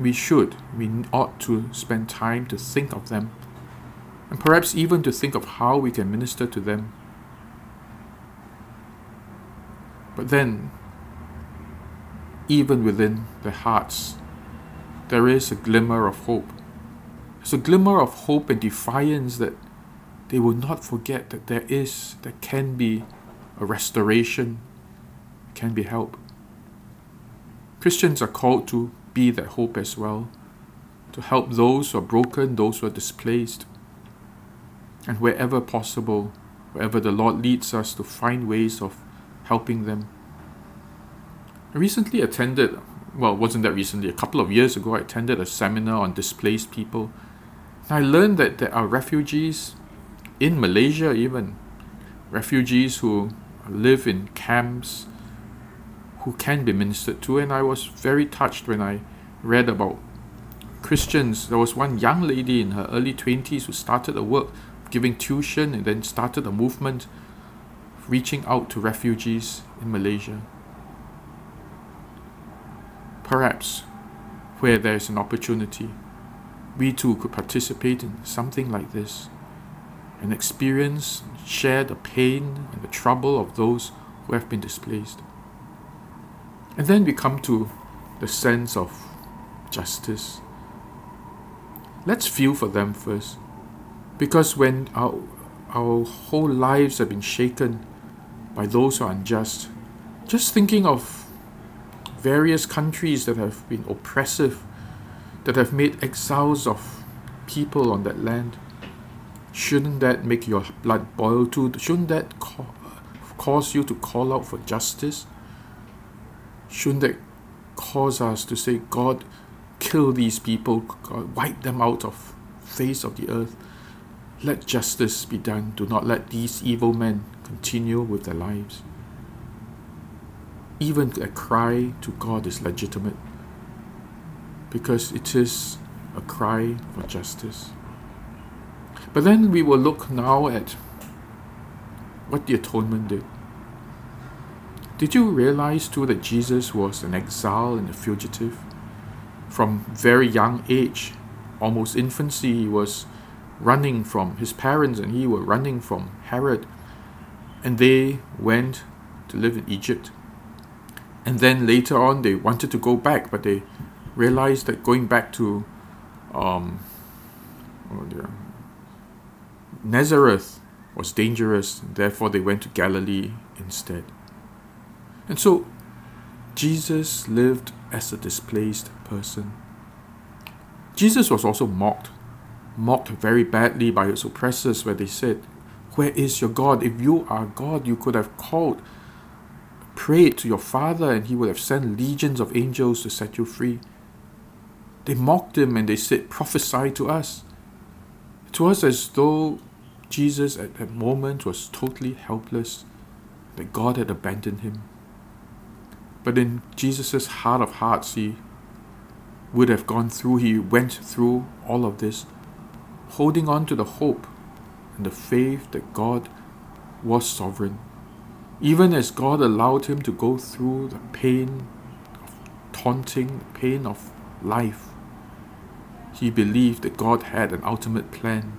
We 0.00 0.12
should, 0.12 0.56
we 0.76 0.90
ought 1.12 1.38
to 1.40 1.72
spend 1.72 2.08
time 2.08 2.46
to 2.46 2.58
think 2.58 2.92
of 2.92 3.08
them, 3.08 3.30
and 4.30 4.40
perhaps 4.40 4.74
even 4.74 5.02
to 5.04 5.12
think 5.12 5.36
of 5.36 5.44
how 5.44 5.76
we 5.76 5.92
can 5.92 6.10
minister 6.10 6.46
to 6.46 6.60
them. 6.60 6.92
But 10.16 10.30
then, 10.30 10.72
even 12.48 12.84
within 12.84 13.26
their 13.44 13.52
hearts, 13.52 14.16
there 15.08 15.28
is 15.28 15.52
a 15.52 15.54
glimmer 15.54 16.08
of 16.08 16.16
hope. 16.26 16.50
It's 17.40 17.52
a 17.52 17.58
glimmer 17.58 18.00
of 18.00 18.12
hope 18.26 18.50
and 18.50 18.60
defiance 18.60 19.38
that 19.38 19.54
they 20.30 20.40
will 20.40 20.54
not 20.54 20.84
forget 20.84 21.30
that 21.30 21.46
there 21.46 21.64
is, 21.68 22.16
there 22.22 22.34
can 22.40 22.74
be 22.74 23.04
a 23.60 23.64
restoration, 23.64 24.60
can 25.54 25.74
be 25.74 25.84
help. 25.84 26.16
Christians 27.80 28.20
are 28.20 28.28
called 28.28 28.68
to 28.68 28.90
be 29.14 29.30
that 29.30 29.46
hope 29.46 29.76
as 29.78 29.96
well, 29.96 30.28
to 31.12 31.22
help 31.22 31.52
those 31.52 31.90
who 31.90 31.98
are 31.98 32.02
broken, 32.02 32.56
those 32.56 32.78
who 32.78 32.86
are 32.86 32.90
displaced, 32.90 33.64
and 35.06 35.18
wherever 35.18 35.60
possible, 35.60 36.32
wherever 36.72 37.00
the 37.00 37.10
Lord 37.10 37.42
leads 37.42 37.72
us, 37.72 37.94
to 37.94 38.04
find 38.04 38.46
ways 38.46 38.82
of 38.82 38.96
helping 39.44 39.86
them. 39.86 40.08
I 41.74 41.78
recently 41.78 42.20
attended, 42.20 42.78
well, 43.16 43.34
wasn't 43.34 43.64
that 43.64 43.72
recently, 43.72 44.10
a 44.10 44.12
couple 44.12 44.40
of 44.40 44.52
years 44.52 44.76
ago, 44.76 44.94
I 44.94 45.00
attended 45.00 45.40
a 45.40 45.46
seminar 45.46 46.02
on 46.02 46.12
displaced 46.12 46.70
people. 46.70 47.10
And 47.88 47.92
I 48.04 48.06
learned 48.06 48.36
that 48.38 48.58
there 48.58 48.74
are 48.74 48.86
refugees 48.86 49.74
in 50.38 50.60
Malaysia, 50.60 51.12
even 51.12 51.56
refugees 52.30 52.98
who 52.98 53.30
live 53.68 54.06
in 54.06 54.28
camps 54.28 55.06
who 56.30 56.36
can 56.36 56.64
be 56.64 56.72
ministered 56.72 57.20
to. 57.22 57.38
And 57.38 57.52
I 57.52 57.62
was 57.62 57.86
very 57.86 58.24
touched 58.24 58.68
when 58.68 58.80
I 58.80 59.00
read 59.42 59.68
about 59.68 59.98
Christians. 60.80 61.48
There 61.48 61.58
was 61.58 61.74
one 61.74 61.98
young 61.98 62.22
lady 62.22 62.60
in 62.60 62.70
her 62.70 62.88
early 62.88 63.12
20s 63.12 63.64
who 63.64 63.72
started 63.72 64.16
a 64.16 64.22
work 64.22 64.48
giving 64.90 65.16
tuition 65.16 65.74
and 65.74 65.84
then 65.84 66.04
started 66.04 66.46
a 66.46 66.52
movement 66.52 67.08
reaching 68.06 68.44
out 68.46 68.70
to 68.70 68.80
refugees 68.80 69.62
in 69.82 69.90
Malaysia. 69.90 70.40
Perhaps 73.24 73.80
where 74.60 74.78
there's 74.78 75.08
an 75.08 75.18
opportunity, 75.18 75.90
we 76.78 76.92
too 76.92 77.16
could 77.16 77.32
participate 77.32 78.04
in 78.04 78.24
something 78.24 78.70
like 78.70 78.92
this 78.92 79.28
and 80.20 80.32
experience, 80.32 81.22
share 81.44 81.82
the 81.82 81.96
pain 81.96 82.68
and 82.72 82.82
the 82.82 82.88
trouble 82.88 83.40
of 83.40 83.56
those 83.56 83.90
who 84.26 84.34
have 84.34 84.48
been 84.48 84.60
displaced. 84.60 85.20
And 86.76 86.86
then 86.86 87.04
we 87.04 87.12
come 87.12 87.40
to 87.42 87.70
the 88.20 88.28
sense 88.28 88.76
of 88.76 89.06
justice. 89.70 90.40
Let's 92.06 92.26
feel 92.26 92.54
for 92.54 92.68
them 92.68 92.94
first. 92.94 93.36
Because 94.18 94.56
when 94.56 94.88
our, 94.94 95.14
our 95.70 96.04
whole 96.04 96.48
lives 96.48 96.98
have 96.98 97.08
been 97.08 97.20
shaken 97.20 97.84
by 98.54 98.66
those 98.66 98.98
who 98.98 99.04
are 99.04 99.12
unjust, 99.12 99.68
just 100.26 100.52
thinking 100.54 100.86
of 100.86 101.26
various 102.18 102.66
countries 102.66 103.26
that 103.26 103.36
have 103.36 103.68
been 103.68 103.84
oppressive, 103.88 104.62
that 105.44 105.56
have 105.56 105.72
made 105.72 106.02
exiles 106.04 106.66
of 106.66 107.04
people 107.46 107.92
on 107.92 108.02
that 108.04 108.22
land, 108.22 108.56
shouldn't 109.52 110.00
that 110.00 110.24
make 110.24 110.46
your 110.46 110.64
blood 110.82 111.16
boil 111.16 111.46
too? 111.46 111.72
Shouldn't 111.78 112.08
that 112.08 112.38
cause 113.38 113.74
you 113.74 113.82
to 113.84 113.94
call 113.94 114.32
out 114.32 114.46
for 114.46 114.58
justice? 114.58 115.26
Shouldn't 116.70 117.00
that 117.00 117.16
cause 117.76 118.20
us 118.20 118.44
to 118.44 118.56
say, 118.56 118.80
God, 118.90 119.24
kill 119.80 120.12
these 120.12 120.38
people, 120.38 120.80
God, 121.02 121.34
wipe 121.34 121.62
them 121.62 121.82
out 121.82 122.04
of 122.04 122.34
face 122.62 123.04
of 123.04 123.16
the 123.16 123.28
earth? 123.28 123.56
Let 124.42 124.66
justice 124.66 125.24
be 125.24 125.36
done. 125.36 125.72
Do 125.76 125.86
not 125.86 126.06
let 126.06 126.30
these 126.30 126.62
evil 126.62 126.94
men 126.94 127.24
continue 127.44 128.00
with 128.00 128.24
their 128.24 128.34
lives. 128.34 128.82
Even 130.78 131.12
a 131.22 131.28
cry 131.28 131.92
to 132.00 132.10
God 132.12 132.46
is 132.46 132.62
legitimate 132.62 133.16
because 134.70 135.12
it 135.12 135.34
is 135.34 135.76
a 136.16 136.20
cry 136.22 136.76
for 136.94 137.02
justice. 137.02 137.70
But 139.12 139.24
then 139.24 139.50
we 139.50 139.62
will 139.62 139.78
look 139.78 140.10
now 140.10 140.48
at 140.48 140.70
what 142.28 142.46
the 142.46 142.54
atonement 142.54 143.08
did. 143.08 143.24
Did 145.00 145.14
you 145.14 145.30
realize 145.30 145.88
too 145.88 146.04
that 146.04 146.20
Jesus 146.20 146.74
was 146.74 147.02
an 147.02 147.14
exile 147.14 147.78
and 147.78 147.88
a 147.88 147.94
fugitive? 147.94 148.58
From 149.48 149.86
very 149.94 150.28
young 150.28 150.62
age, 150.68 151.14
almost 151.58 151.96
infancy, 151.96 152.52
he 152.52 152.68
was 152.68 153.06
running 153.60 154.04
from 154.04 154.36
his 154.36 154.52
parents 154.52 154.98
and 154.98 155.12
he 155.12 155.26
were 155.26 155.40
running 155.40 155.80
from 155.80 156.10
Herod. 156.24 156.66
And 157.64 157.78
they 157.78 158.18
went 158.38 158.82
to 159.28 159.38
live 159.38 159.56
in 159.56 159.66
Egypt. 159.70 160.10
And 161.24 161.38
then 161.38 161.66
later 161.66 161.96
on, 161.96 162.20
they 162.20 162.34
wanted 162.34 162.70
to 162.72 162.78
go 162.78 162.94
back, 162.94 163.30
but 163.30 163.42
they 163.42 163.62
realized 164.14 164.66
that 164.66 164.84
going 164.84 165.06
back 165.06 165.32
to 165.32 165.64
um, 166.34 166.78
oh 167.90 168.04
dear, 168.04 168.28
Nazareth 169.82 170.60
was 170.94 171.10
dangerous. 171.10 171.80
Therefore, 171.94 172.28
they 172.28 172.40
went 172.40 172.60
to 172.64 172.68
Galilee 172.68 173.30
instead. 173.58 174.04
And 175.30 175.38
so 175.38 175.64
Jesus 176.56 177.28
lived 177.28 177.72
as 177.92 178.12
a 178.12 178.16
displaced 178.16 178.90
person. 179.04 179.52
Jesus 180.96 181.30
was 181.30 181.44
also 181.44 181.66
mocked, 181.66 182.10
mocked 182.76 183.08
very 183.08 183.44
badly 183.44 183.92
by 183.92 184.06
his 184.06 184.24
oppressors, 184.24 184.84
where 184.84 184.94
they 184.94 185.06
said, 185.06 185.36
Where 185.94 186.10
is 186.10 186.40
your 186.40 186.50
God? 186.50 186.82
If 186.82 187.00
you 187.00 187.26
are 187.30 187.46
God, 187.46 187.86
you 187.86 187.94
could 187.94 188.16
have 188.16 188.36
called 188.36 188.82
prayed 189.94 190.36
to 190.38 190.48
your 190.48 190.58
Father, 190.58 191.12
and 191.12 191.26
He 191.26 191.36
would 191.36 191.48
have 191.48 191.60
sent 191.60 191.98
legions 191.98 192.40
of 192.40 192.56
angels 192.56 193.02
to 193.02 193.10
set 193.10 193.38
you 193.38 193.44
free. 193.44 193.78
They 195.04 195.14
mocked 195.14 195.56
him 195.56 195.76
and 195.76 195.88
they 195.88 195.96
said, 195.96 196.28
Prophesy 196.28 196.90
to 196.92 197.08
us. 197.08 197.44
It 198.48 198.58
was 198.58 198.82
as 198.82 199.08
though 199.08 199.60
Jesus 200.08 200.58
at 200.58 200.74
that 200.76 200.90
moment 200.90 201.46
was 201.46 201.68
totally 201.68 202.14
helpless, 202.14 202.84
that 203.56 203.72
God 203.72 203.96
had 203.96 204.10
abandoned 204.10 204.62
him. 204.62 204.82
But 206.22 206.36
in 206.36 206.62
Jesus' 206.76 207.26
heart 207.26 207.62
of 207.62 207.72
hearts, 207.74 208.14
he 208.14 208.36
would 209.52 209.68
have 209.68 209.86
gone 209.86 210.10
through, 210.10 210.36
he 210.36 210.58
went 210.58 210.92
through 210.92 211.46
all 211.66 211.84
of 211.84 211.98
this, 211.98 212.26
holding 213.10 213.48
on 213.48 213.66
to 213.66 213.74
the 213.74 213.84
hope 213.84 214.26
and 214.96 215.04
the 215.04 215.10
faith 215.10 215.70
that 215.72 215.92
God 215.92 216.28
was 217.02 217.28
sovereign. 217.28 217.78
Even 218.60 218.92
as 218.92 219.10
God 219.10 219.40
allowed 219.40 219.86
him 219.86 220.02
to 220.02 220.12
go 220.12 220.36
through 220.36 220.88
the 220.88 220.98
pain 221.12 221.66
of 222.22 222.34
taunting, 222.72 223.38
the 223.38 223.58
pain 223.58 223.86
of 223.86 224.10
life, 224.42 224.88
he 226.14 226.30
believed 226.30 226.82
that 226.82 226.98
God 226.98 227.22
had 227.24 227.52
an 227.52 227.64
ultimate 227.64 228.10
plan. 228.10 228.58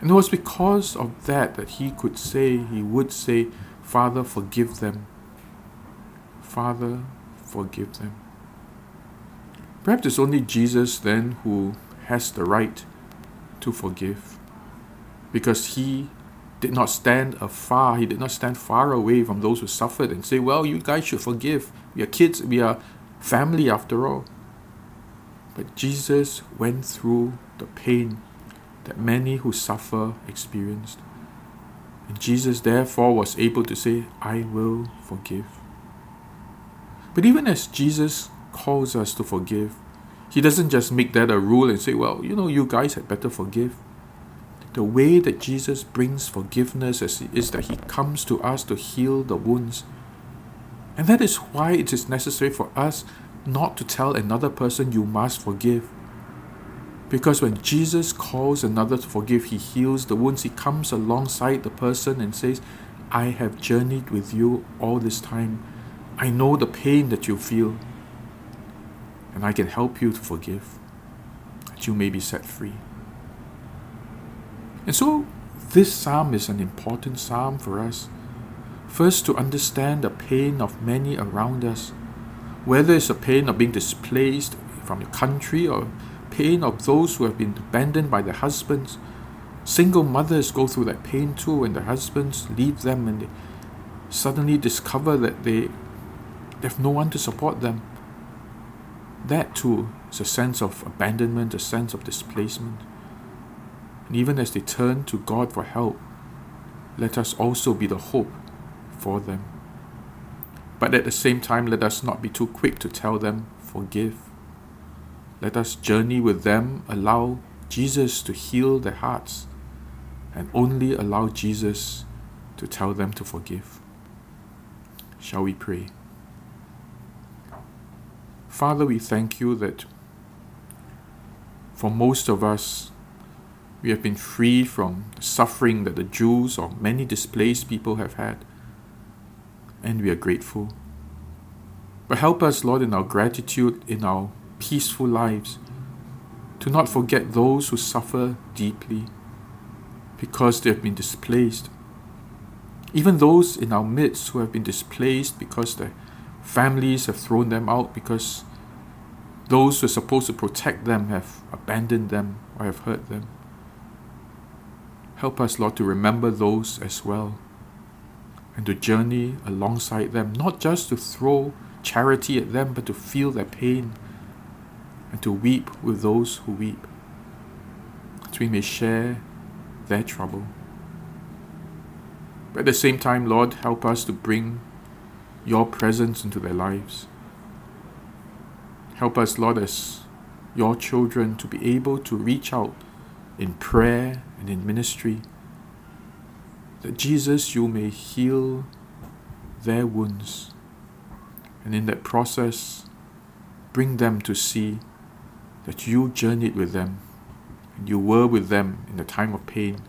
And 0.00 0.10
it 0.10 0.14
was 0.14 0.28
because 0.28 0.94
of 0.96 1.26
that 1.26 1.54
that 1.54 1.70
he 1.70 1.90
could 1.90 2.18
say, 2.18 2.58
he 2.58 2.82
would 2.82 3.12
say, 3.12 3.48
Father, 3.82 4.22
forgive 4.22 4.80
them. 4.80 5.06
Father, 6.50 6.98
forgive 7.44 7.96
them. 7.98 8.12
Perhaps 9.84 10.04
it's 10.04 10.18
only 10.18 10.40
Jesus 10.40 10.98
then 10.98 11.36
who 11.44 11.74
has 12.06 12.32
the 12.32 12.44
right 12.44 12.84
to 13.60 13.70
forgive. 13.70 14.36
Because 15.32 15.76
he 15.76 16.10
did 16.58 16.72
not 16.72 16.90
stand 16.90 17.34
afar, 17.40 17.98
he 17.98 18.04
did 18.04 18.18
not 18.18 18.32
stand 18.32 18.58
far 18.58 18.90
away 18.90 19.22
from 19.22 19.42
those 19.42 19.60
who 19.60 19.68
suffered 19.68 20.10
and 20.10 20.26
say, 20.26 20.40
Well, 20.40 20.66
you 20.66 20.80
guys 20.80 21.04
should 21.04 21.20
forgive. 21.20 21.70
We 21.94 22.02
are 22.02 22.06
kids, 22.06 22.42
we 22.42 22.60
are 22.60 22.80
family 23.20 23.70
after 23.70 24.08
all. 24.08 24.24
But 25.54 25.76
Jesus 25.76 26.42
went 26.58 26.84
through 26.84 27.34
the 27.58 27.66
pain 27.66 28.20
that 28.86 28.98
many 28.98 29.36
who 29.36 29.52
suffer 29.52 30.14
experienced. 30.26 30.98
And 32.08 32.18
Jesus 32.18 32.58
therefore 32.58 33.14
was 33.14 33.38
able 33.38 33.62
to 33.62 33.76
say, 33.76 34.06
I 34.20 34.40
will 34.40 34.90
forgive. 35.04 35.59
But 37.14 37.24
even 37.24 37.46
as 37.46 37.66
Jesus 37.66 38.28
calls 38.52 38.94
us 38.94 39.14
to 39.14 39.24
forgive, 39.24 39.74
he 40.30 40.40
doesn't 40.40 40.70
just 40.70 40.92
make 40.92 41.12
that 41.14 41.30
a 41.30 41.38
rule 41.38 41.68
and 41.68 41.80
say, 41.80 41.94
well, 41.94 42.24
you 42.24 42.36
know, 42.36 42.46
you 42.46 42.64
guys 42.64 42.94
had 42.94 43.08
better 43.08 43.28
forgive. 43.28 43.74
The 44.74 44.84
way 44.84 45.18
that 45.18 45.40
Jesus 45.40 45.82
brings 45.82 46.28
forgiveness 46.28 47.02
is 47.02 47.50
that 47.50 47.64
he 47.64 47.76
comes 47.88 48.24
to 48.26 48.40
us 48.42 48.62
to 48.64 48.76
heal 48.76 49.24
the 49.24 49.34
wounds. 49.34 49.82
And 50.96 51.08
that 51.08 51.20
is 51.20 51.36
why 51.36 51.72
it 51.72 51.92
is 51.92 52.08
necessary 52.08 52.50
for 52.50 52.70
us 52.76 53.04
not 53.44 53.76
to 53.78 53.84
tell 53.84 54.14
another 54.14 54.48
person 54.48 54.92
you 54.92 55.04
must 55.04 55.40
forgive. 55.40 55.88
Because 57.08 57.42
when 57.42 57.60
Jesus 57.60 58.12
calls 58.12 58.62
another 58.62 58.96
to 58.96 59.08
forgive, 59.08 59.46
he 59.46 59.56
heals 59.56 60.06
the 60.06 60.14
wounds. 60.14 60.44
He 60.44 60.50
comes 60.50 60.92
alongside 60.92 61.64
the 61.64 61.70
person 61.70 62.20
and 62.20 62.36
says, 62.36 62.60
I 63.10 63.24
have 63.30 63.60
journeyed 63.60 64.10
with 64.10 64.32
you 64.32 64.64
all 64.78 65.00
this 65.00 65.20
time. 65.20 65.64
I 66.20 66.30
know 66.30 66.54
the 66.54 66.66
pain 66.68 67.08
that 67.08 67.26
you 67.26 67.36
feel. 67.36 67.76
And 69.34 69.44
I 69.44 69.52
can 69.52 69.66
help 69.66 70.00
you 70.00 70.12
to 70.12 70.20
forgive, 70.20 70.78
that 71.66 71.88
you 71.88 71.94
may 71.94 72.10
be 72.10 72.20
set 72.20 72.46
free. 72.46 72.74
And 74.86 74.94
so, 74.94 75.26
this 75.72 75.92
psalm 75.92 76.34
is 76.34 76.48
an 76.48 76.60
important 76.60 77.18
psalm 77.18 77.58
for 77.58 77.80
us. 77.80 78.08
First, 78.86 79.26
to 79.26 79.36
understand 79.36 80.02
the 80.02 80.10
pain 80.10 80.60
of 80.60 80.82
many 80.82 81.16
around 81.16 81.64
us 81.64 81.92
whether 82.64 82.94
it's 82.94 83.10
a 83.10 83.14
pain 83.14 83.48
of 83.48 83.58
being 83.58 83.72
displaced 83.72 84.56
from 84.84 85.00
your 85.00 85.10
country 85.10 85.66
or 85.66 85.88
pain 86.30 86.62
of 86.62 86.84
those 86.84 87.16
who 87.16 87.24
have 87.24 87.38
been 87.38 87.54
abandoned 87.56 88.10
by 88.10 88.22
their 88.22 88.34
husbands. 88.34 88.98
Single 89.64 90.02
mothers 90.02 90.50
go 90.50 90.66
through 90.66 90.84
that 90.86 91.02
pain 91.02 91.34
too 91.34 91.60
when 91.60 91.72
their 91.72 91.84
husbands 91.84 92.48
leave 92.50 92.82
them 92.82 93.08
and 93.08 93.22
they 93.22 93.28
suddenly 94.10 94.58
discover 94.58 95.16
that 95.16 95.42
they, 95.44 95.68
they 96.60 96.68
have 96.68 96.80
no 96.80 96.90
one 96.90 97.10
to 97.10 97.18
support 97.18 97.60
them. 97.60 97.82
That 99.26 99.54
too 99.54 99.88
is 100.10 100.20
a 100.20 100.24
sense 100.24 100.60
of 100.60 100.84
abandonment, 100.86 101.54
a 101.54 101.58
sense 101.58 101.94
of 101.94 102.04
displacement. 102.04 102.80
And 104.06 104.16
even 104.16 104.38
as 104.38 104.52
they 104.52 104.60
turn 104.60 105.04
to 105.04 105.18
God 105.18 105.52
for 105.52 105.62
help, 105.62 105.98
let 106.98 107.16
us 107.16 107.34
also 107.34 107.72
be 107.74 107.86
the 107.86 107.98
hope 107.98 108.30
for 108.98 109.20
them. 109.20 109.44
But 110.78 110.94
at 110.94 111.04
the 111.04 111.10
same 111.10 111.40
time, 111.40 111.66
let 111.66 111.82
us 111.82 112.02
not 112.02 112.22
be 112.22 112.28
too 112.28 112.46
quick 112.46 112.78
to 112.80 112.88
tell 112.88 113.18
them, 113.18 113.46
forgive. 113.60 114.16
Let 115.40 115.56
us 115.56 115.74
journey 115.74 116.20
with 116.20 116.42
them, 116.42 116.82
allow 116.88 117.38
Jesus 117.68 118.22
to 118.22 118.32
heal 118.32 118.78
their 118.78 118.94
hearts, 118.94 119.46
and 120.34 120.50
only 120.52 120.94
allow 120.94 121.28
Jesus 121.28 122.04
to 122.56 122.66
tell 122.66 122.92
them 122.92 123.12
to 123.12 123.24
forgive. 123.24 123.80
Shall 125.18 125.42
we 125.42 125.54
pray? 125.54 125.86
Father, 128.50 128.84
we 128.84 128.98
thank 128.98 129.40
you 129.40 129.54
that 129.54 129.86
for 131.72 131.90
most 131.90 132.28
of 132.28 132.44
us, 132.44 132.90
we 133.80 133.88
have 133.90 134.02
been 134.02 134.16
free 134.16 134.64
from 134.64 135.06
the 135.16 135.22
suffering 135.22 135.84
that 135.84 135.96
the 135.96 136.04
Jews 136.04 136.58
or 136.58 136.72
many 136.78 137.06
displaced 137.06 137.68
people 137.68 137.96
have 137.96 138.14
had 138.14 138.44
and 139.82 140.02
we 140.02 140.10
are 140.10 140.16
grateful. 140.16 140.74
But 142.08 142.18
help 142.18 142.42
us, 142.42 142.64
Lord, 142.64 142.82
in 142.82 142.92
our 142.92 143.04
gratitude, 143.04 143.82
in 143.86 144.04
our 144.04 144.30
peaceful 144.58 145.06
lives, 145.06 145.58
to 146.58 146.68
not 146.68 146.88
forget 146.88 147.32
those 147.32 147.68
who 147.68 147.76
suffer 147.76 148.36
deeply 148.54 149.04
because 150.18 150.60
they 150.60 150.70
have 150.70 150.82
been 150.82 150.94
displaced. 150.94 151.70
Even 152.92 153.18
those 153.18 153.56
in 153.56 153.72
our 153.72 153.84
midst 153.84 154.30
who 154.30 154.40
have 154.40 154.52
been 154.52 154.64
displaced 154.64 155.38
because 155.38 155.76
their 155.76 155.92
families 156.42 157.06
have 157.06 157.16
thrown 157.16 157.48
them 157.48 157.68
out, 157.68 157.94
because 157.94 158.44
those 159.48 159.80
who 159.80 159.86
are 159.86 159.88
supposed 159.88 160.26
to 160.26 160.32
protect 160.32 160.84
them 160.84 161.08
have 161.08 161.42
abandoned 161.52 162.10
them 162.10 162.38
or 162.58 162.66
have 162.66 162.80
hurt 162.80 163.08
them. 163.08 163.26
Help 165.16 165.40
us, 165.40 165.58
Lord, 165.58 165.76
to 165.76 165.84
remember 165.84 166.30
those 166.30 166.80
as 166.80 167.04
well 167.04 167.38
and 168.56 168.64
to 168.66 168.74
journey 168.74 169.36
alongside 169.44 170.12
them, 170.12 170.32
not 170.34 170.60
just 170.60 170.88
to 170.88 170.96
throw 170.96 171.52
charity 171.82 172.38
at 172.38 172.52
them, 172.52 172.74
but 172.74 172.86
to 172.86 172.94
feel 172.94 173.30
their 173.30 173.44
pain 173.44 173.92
and 175.12 175.22
to 175.22 175.32
weep 175.32 175.70
with 175.82 176.02
those 176.02 176.38
who 176.38 176.52
weep, 176.52 176.86
that 178.22 178.38
we 178.38 178.48
may 178.48 178.60
share 178.60 179.20
their 179.88 180.02
trouble. 180.02 180.46
But 182.52 182.60
at 182.60 182.66
the 182.66 182.72
same 182.72 182.98
time, 182.98 183.26
Lord, 183.26 183.54
help 183.54 183.84
us 183.84 184.04
to 184.04 184.12
bring 184.12 184.60
your 185.44 185.66
presence 185.66 186.24
into 186.24 186.40
their 186.40 186.54
lives. 186.54 187.06
Help 188.96 189.16
us, 189.16 189.38
Lord, 189.38 189.58
as 189.58 190.00
your 190.54 190.76
children 190.76 191.36
to 191.36 191.46
be 191.46 191.74
able 191.74 191.98
to 191.98 192.16
reach 192.16 192.52
out 192.52 192.74
in 193.38 193.54
prayer 193.54 194.22
and 194.38 194.50
in 194.50 194.66
ministry 194.66 195.22
that 196.82 196.96
Jesus, 196.96 197.54
you 197.54 197.68
may 197.68 197.90
heal 197.90 198.64
their 199.62 199.86
wounds, 199.86 200.52
and 201.64 201.74
in 201.74 201.86
that 201.86 202.02
process, 202.02 202.86
bring 203.72 203.98
them 203.98 204.20
to 204.22 204.34
see 204.34 204.78
that 205.66 205.86
you 205.86 206.08
journeyed 206.08 206.56
with 206.56 206.72
them, 206.72 206.98
and 207.76 207.88
you 207.88 207.98
were 207.98 208.26
with 208.26 208.48
them 208.48 208.86
in 208.88 208.96
the 208.96 209.04
time 209.04 209.34
of 209.34 209.44
pain, 209.46 209.82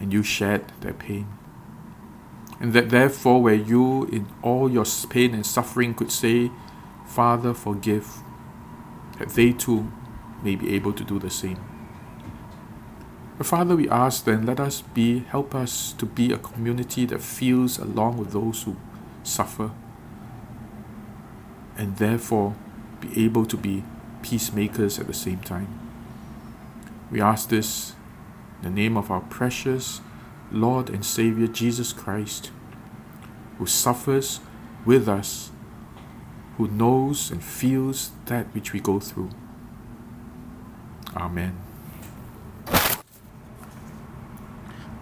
and 0.00 0.12
you 0.12 0.22
shared 0.22 0.72
their 0.80 0.92
pain. 0.92 1.28
And 2.58 2.72
that 2.72 2.90
therefore, 2.90 3.42
where 3.42 3.54
you, 3.54 4.04
in 4.06 4.26
all 4.42 4.70
your 4.70 4.86
pain 5.10 5.34
and 5.34 5.44
suffering, 5.44 5.94
could 5.94 6.10
say, 6.10 6.50
Father, 7.06 7.52
forgive, 7.52 8.08
that 9.18 9.30
they 9.30 9.52
too 9.52 9.90
may 10.42 10.56
be 10.56 10.74
able 10.74 10.92
to 10.94 11.04
do 11.04 11.18
the 11.18 11.30
same. 11.30 11.58
But 13.36 13.46
Father, 13.46 13.76
we 13.76 13.88
ask 13.90 14.24
then, 14.24 14.46
let 14.46 14.58
us 14.58 14.80
be, 14.80 15.20
help 15.20 15.54
us 15.54 15.92
to 15.94 16.06
be 16.06 16.32
a 16.32 16.38
community 16.38 17.04
that 17.06 17.20
feels 17.20 17.78
along 17.78 18.16
with 18.16 18.32
those 18.32 18.62
who 18.62 18.76
suffer 19.22 19.70
and 21.76 21.96
therefore 21.98 22.54
be 23.00 23.24
able 23.24 23.44
to 23.44 23.56
be 23.56 23.84
peacemakers 24.22 24.98
at 24.98 25.06
the 25.06 25.14
same 25.14 25.40
time. 25.40 25.68
We 27.10 27.20
ask 27.20 27.50
this 27.50 27.92
in 28.62 28.74
the 28.74 28.80
name 28.80 28.96
of 28.96 29.10
our 29.10 29.20
precious 29.20 30.00
Lord 30.52 30.90
and 30.90 31.04
Savior 31.04 31.46
Jesus 31.46 31.92
Christ, 31.92 32.50
who 33.58 33.66
suffers 33.66 34.40
with 34.84 35.08
us, 35.08 35.50
who 36.56 36.68
knows 36.68 37.30
and 37.30 37.42
feels 37.42 38.10
that 38.26 38.46
which 38.54 38.72
we 38.72 38.80
go 38.80 39.00
through. 39.00 39.30
Amen. 41.16 41.56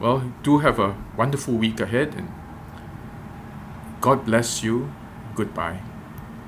Well, 0.01 0.33
do 0.43 0.59
have 0.59 0.79
a 0.79 0.97
wonderful 1.17 1.55
week 1.55 1.81
ahead 1.81 2.15
and 2.15 2.29
God 4.01 4.27
bless 4.27 4.63
you. 4.63 4.93
Goodbye. 5.35 5.81